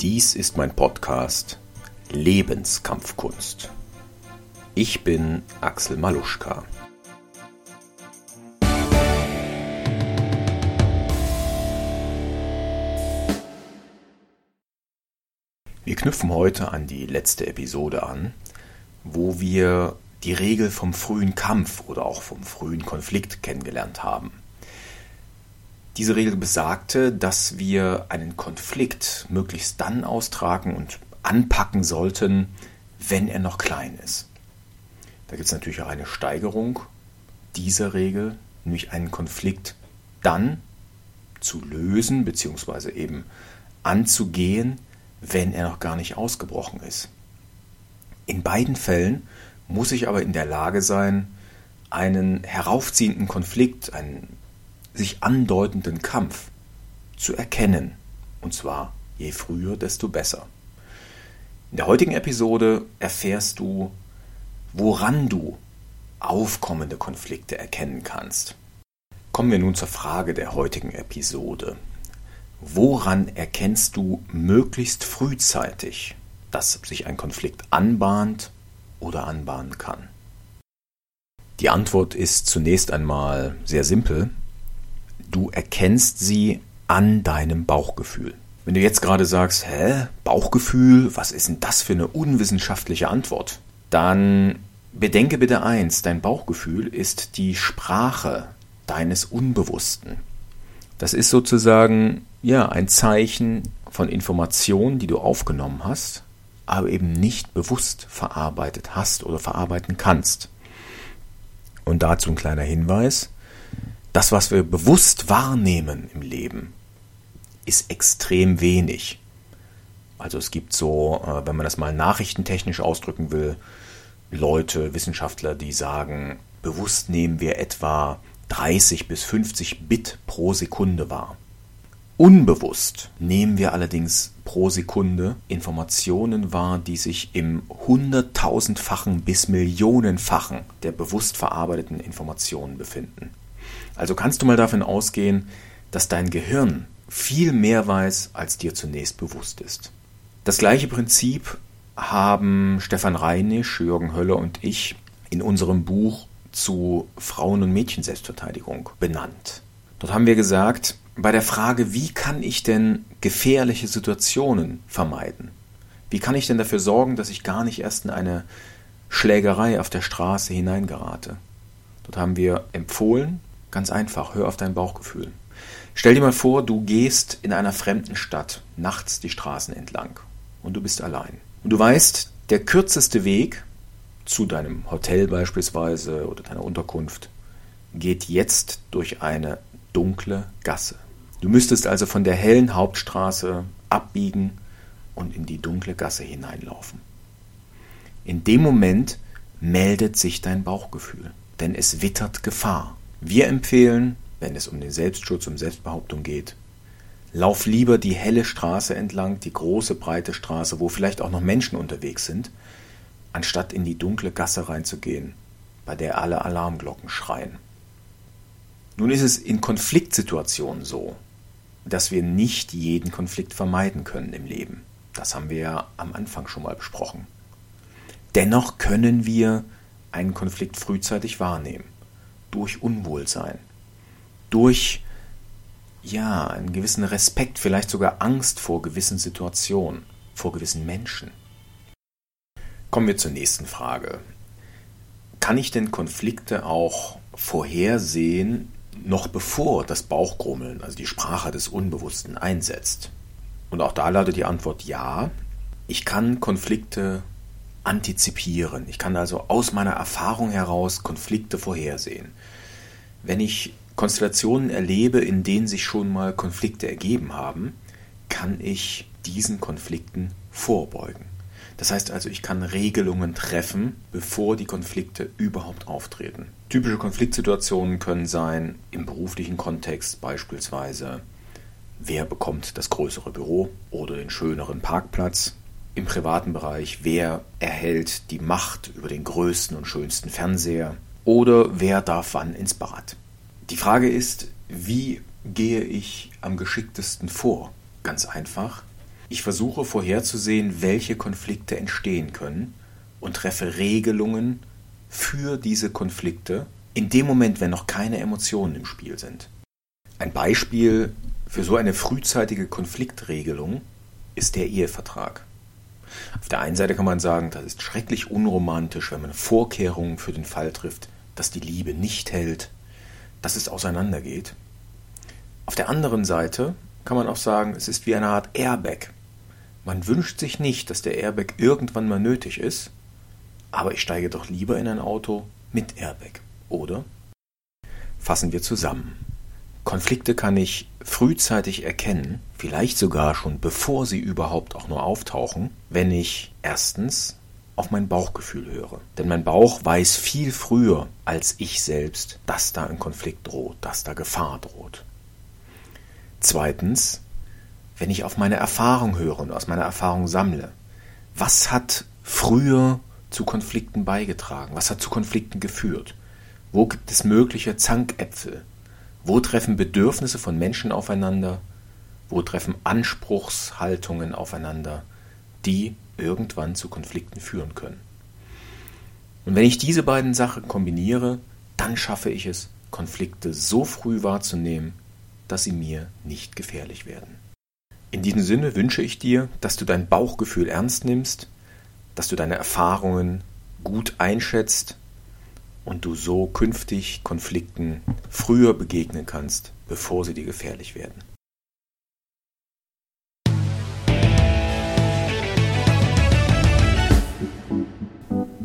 [0.00, 1.58] Dies ist mein Podcast
[2.10, 3.70] Lebenskampfkunst.
[4.74, 6.64] Ich bin Axel Maluschka.
[15.84, 18.34] Wir knüpfen heute an die letzte Episode an,
[19.04, 24.30] wo wir die Regel vom frühen Kampf oder auch vom frühen Konflikt kennengelernt haben.
[25.98, 32.46] Diese Regel besagte, dass wir einen Konflikt möglichst dann austragen und anpacken sollten,
[33.00, 34.28] wenn er noch klein ist.
[35.26, 36.78] Da gibt es natürlich auch eine Steigerung
[37.56, 39.74] dieser Regel, nämlich einen Konflikt
[40.22, 40.62] dann
[41.40, 42.90] zu lösen bzw.
[42.90, 43.24] eben
[43.82, 44.76] anzugehen,
[45.20, 47.08] wenn er noch gar nicht ausgebrochen ist.
[48.26, 49.26] In beiden Fällen
[49.66, 51.26] muss ich aber in der Lage sein,
[51.90, 54.37] einen heraufziehenden Konflikt, einen
[54.94, 56.50] sich andeutenden Kampf
[57.16, 57.92] zu erkennen.
[58.40, 60.46] Und zwar je früher, desto besser.
[61.70, 63.90] In der heutigen Episode erfährst du,
[64.72, 65.58] woran du
[66.20, 68.54] aufkommende Konflikte erkennen kannst.
[69.32, 71.76] Kommen wir nun zur Frage der heutigen Episode.
[72.60, 76.16] Woran erkennst du möglichst frühzeitig,
[76.50, 78.50] dass sich ein Konflikt anbahnt
[78.98, 80.08] oder anbahnen kann?
[81.60, 84.30] Die Antwort ist zunächst einmal sehr simpel.
[85.30, 88.34] Du erkennst sie an deinem Bauchgefühl.
[88.64, 93.60] Wenn du jetzt gerade sagst, hä, Bauchgefühl, was ist denn das für eine unwissenschaftliche Antwort?
[93.90, 94.56] Dann
[94.92, 98.48] bedenke bitte eins, dein Bauchgefühl ist die Sprache
[98.86, 100.16] deines Unbewussten.
[100.98, 106.24] Das ist sozusagen ja ein Zeichen von Informationen, die du aufgenommen hast,
[106.66, 110.48] aber eben nicht bewusst verarbeitet hast oder verarbeiten kannst.
[111.84, 113.30] Und dazu ein kleiner Hinweis.
[114.18, 116.72] Das, was wir bewusst wahrnehmen im Leben,
[117.66, 119.20] ist extrem wenig.
[120.18, 123.54] Also es gibt so, äh, wenn man das mal nachrichtentechnisch ausdrücken will,
[124.32, 128.18] Leute, Wissenschaftler, die sagen, bewusst nehmen wir etwa
[128.48, 131.36] 30 bis 50 Bit pro Sekunde wahr.
[132.16, 140.90] Unbewusst nehmen wir allerdings pro Sekunde Informationen wahr, die sich im hunderttausendfachen bis millionenfachen der
[140.90, 143.30] bewusst verarbeiteten Informationen befinden.
[143.98, 145.48] Also kannst du mal davon ausgehen,
[145.90, 149.92] dass dein Gehirn viel mehr weiß, als dir zunächst bewusst ist.
[150.44, 151.58] Das gleiche Prinzip
[151.96, 154.94] haben Stefan Reinisch, Jürgen Höller und ich
[155.30, 159.62] in unserem Buch zu Frauen- und Mädchen-Selbstverteidigung benannt.
[159.98, 165.50] Dort haben wir gesagt, bei der Frage, wie kann ich denn gefährliche Situationen vermeiden?
[166.08, 168.44] Wie kann ich denn dafür sorgen, dass ich gar nicht erst in eine
[169.08, 171.36] Schlägerei auf der Straße hineingerate?
[172.04, 175.32] Dort haben wir empfohlen, Ganz einfach, hör auf dein Bauchgefühl.
[175.94, 180.20] Stell dir mal vor, du gehst in einer fremden Stadt nachts die Straßen entlang
[180.62, 181.38] und du bist allein.
[181.64, 183.64] Und du weißt, der kürzeste Weg
[184.24, 187.30] zu deinem Hotel beispielsweise oder deiner Unterkunft
[187.94, 189.58] geht jetzt durch eine
[189.92, 190.96] dunkle Gasse.
[191.40, 194.58] Du müsstest also von der hellen Hauptstraße abbiegen
[195.14, 197.00] und in die dunkle Gasse hineinlaufen.
[198.24, 199.18] In dem Moment
[199.60, 202.97] meldet sich dein Bauchgefühl, denn es wittert Gefahr.
[203.20, 206.54] Wir empfehlen, wenn es um den Selbstschutz, um Selbstbehauptung geht,
[207.32, 211.76] lauf lieber die helle Straße entlang, die große breite Straße, wo vielleicht auch noch Menschen
[211.76, 212.52] unterwegs sind,
[213.32, 215.34] anstatt in die dunkle Gasse reinzugehen,
[215.84, 217.58] bei der alle Alarmglocken schreien.
[218.96, 221.16] Nun ist es in Konfliktsituationen so,
[221.84, 224.82] dass wir nicht jeden Konflikt vermeiden können im Leben.
[225.12, 227.26] Das haben wir ja am Anfang schon mal besprochen.
[228.36, 229.64] Dennoch können wir
[230.12, 231.84] einen Konflikt frühzeitig wahrnehmen
[232.50, 233.58] durch Unwohlsein,
[234.50, 235.02] durch
[236.02, 240.04] ja, einen gewissen Respekt, vielleicht sogar Angst vor gewissen Situationen,
[240.34, 241.30] vor gewissen Menschen.
[242.90, 244.20] Kommen wir zur nächsten Frage.
[245.40, 248.72] Kann ich denn Konflikte auch vorhersehen,
[249.04, 253.10] noch bevor das Bauchgrummeln, also die Sprache des Unbewussten, einsetzt?
[253.70, 255.30] Und auch da lautet die Antwort ja.
[255.86, 257.22] Ich kann Konflikte
[257.88, 258.84] antizipieren.
[258.86, 262.28] Ich kann also aus meiner Erfahrung heraus Konflikte vorhersehen.
[263.22, 267.72] Wenn ich Konstellationen erlebe, in denen sich schon mal Konflikte ergeben haben,
[268.28, 271.24] kann ich diesen Konflikten vorbeugen.
[271.78, 276.48] Das heißt also, ich kann Regelungen treffen, bevor die Konflikte überhaupt auftreten.
[276.68, 281.22] Typische Konfliktsituationen können sein, im beruflichen Kontext beispielsweise,
[281.98, 285.54] wer bekommt das größere Büro oder den schöneren Parkplatz,
[285.98, 292.00] im privaten Bereich, wer erhält die Macht über den größten und schönsten Fernseher oder wer
[292.00, 293.16] darf wann ins Bad.
[293.68, 297.72] Die Frage ist, wie gehe ich am geschicktesten vor?
[298.04, 298.84] Ganz einfach.
[299.28, 302.74] Ich versuche vorherzusehen, welche Konflikte entstehen können
[303.20, 304.60] und treffe Regelungen
[305.08, 309.50] für diese Konflikte in dem Moment, wenn noch keine Emotionen im Spiel sind.
[310.18, 311.12] Ein Beispiel
[311.48, 313.82] für so eine frühzeitige Konfliktregelung
[314.36, 315.44] ist der Ehevertrag.
[316.40, 320.32] Auf der einen Seite kann man sagen, das ist schrecklich unromantisch, wenn man Vorkehrungen für
[320.32, 322.70] den Fall trifft, dass die Liebe nicht hält,
[323.42, 324.54] dass es auseinandergeht.
[325.66, 326.74] Auf der anderen Seite
[327.04, 329.10] kann man auch sagen, es ist wie eine Art Airbag.
[329.84, 332.90] Man wünscht sich nicht, dass der Airbag irgendwann mal nötig ist,
[333.70, 337.04] aber ich steige doch lieber in ein Auto mit Airbag, oder?
[338.18, 339.27] Fassen wir zusammen.
[339.88, 346.10] Konflikte kann ich frühzeitig erkennen, vielleicht sogar schon bevor sie überhaupt auch nur auftauchen, wenn
[346.10, 347.38] ich erstens
[347.74, 349.00] auf mein Bauchgefühl höre.
[349.16, 354.04] Denn mein Bauch weiß viel früher als ich selbst, dass da ein Konflikt droht, dass
[354.04, 355.06] da Gefahr droht.
[356.40, 357.22] Zweitens,
[357.96, 360.70] wenn ich auf meine Erfahrung höre und aus meiner Erfahrung sammle.
[361.34, 363.00] Was hat früher
[363.30, 364.76] zu Konflikten beigetragen?
[364.76, 366.14] Was hat zu Konflikten geführt?
[366.72, 368.66] Wo gibt es mögliche Zankäpfel?
[369.28, 371.60] Wo treffen Bedürfnisse von Menschen aufeinander?
[372.30, 375.02] Wo treffen Anspruchshaltungen aufeinander,
[375.66, 378.00] die irgendwann zu Konflikten führen können?
[379.44, 381.40] Und wenn ich diese beiden Sachen kombiniere,
[381.76, 384.94] dann schaffe ich es, Konflikte so früh wahrzunehmen,
[385.46, 387.34] dass sie mir nicht gefährlich werden.
[388.10, 391.48] In diesem Sinne wünsche ich dir, dass du dein Bauchgefühl ernst nimmst,
[392.14, 393.44] dass du deine Erfahrungen
[393.84, 394.96] gut einschätzt
[395.88, 401.24] und du so künftig Konflikten früher begegnen kannst, bevor sie dir gefährlich werden.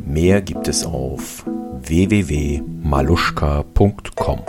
[0.05, 1.45] Mehr gibt es auf
[1.81, 4.41] www.maluschka.com.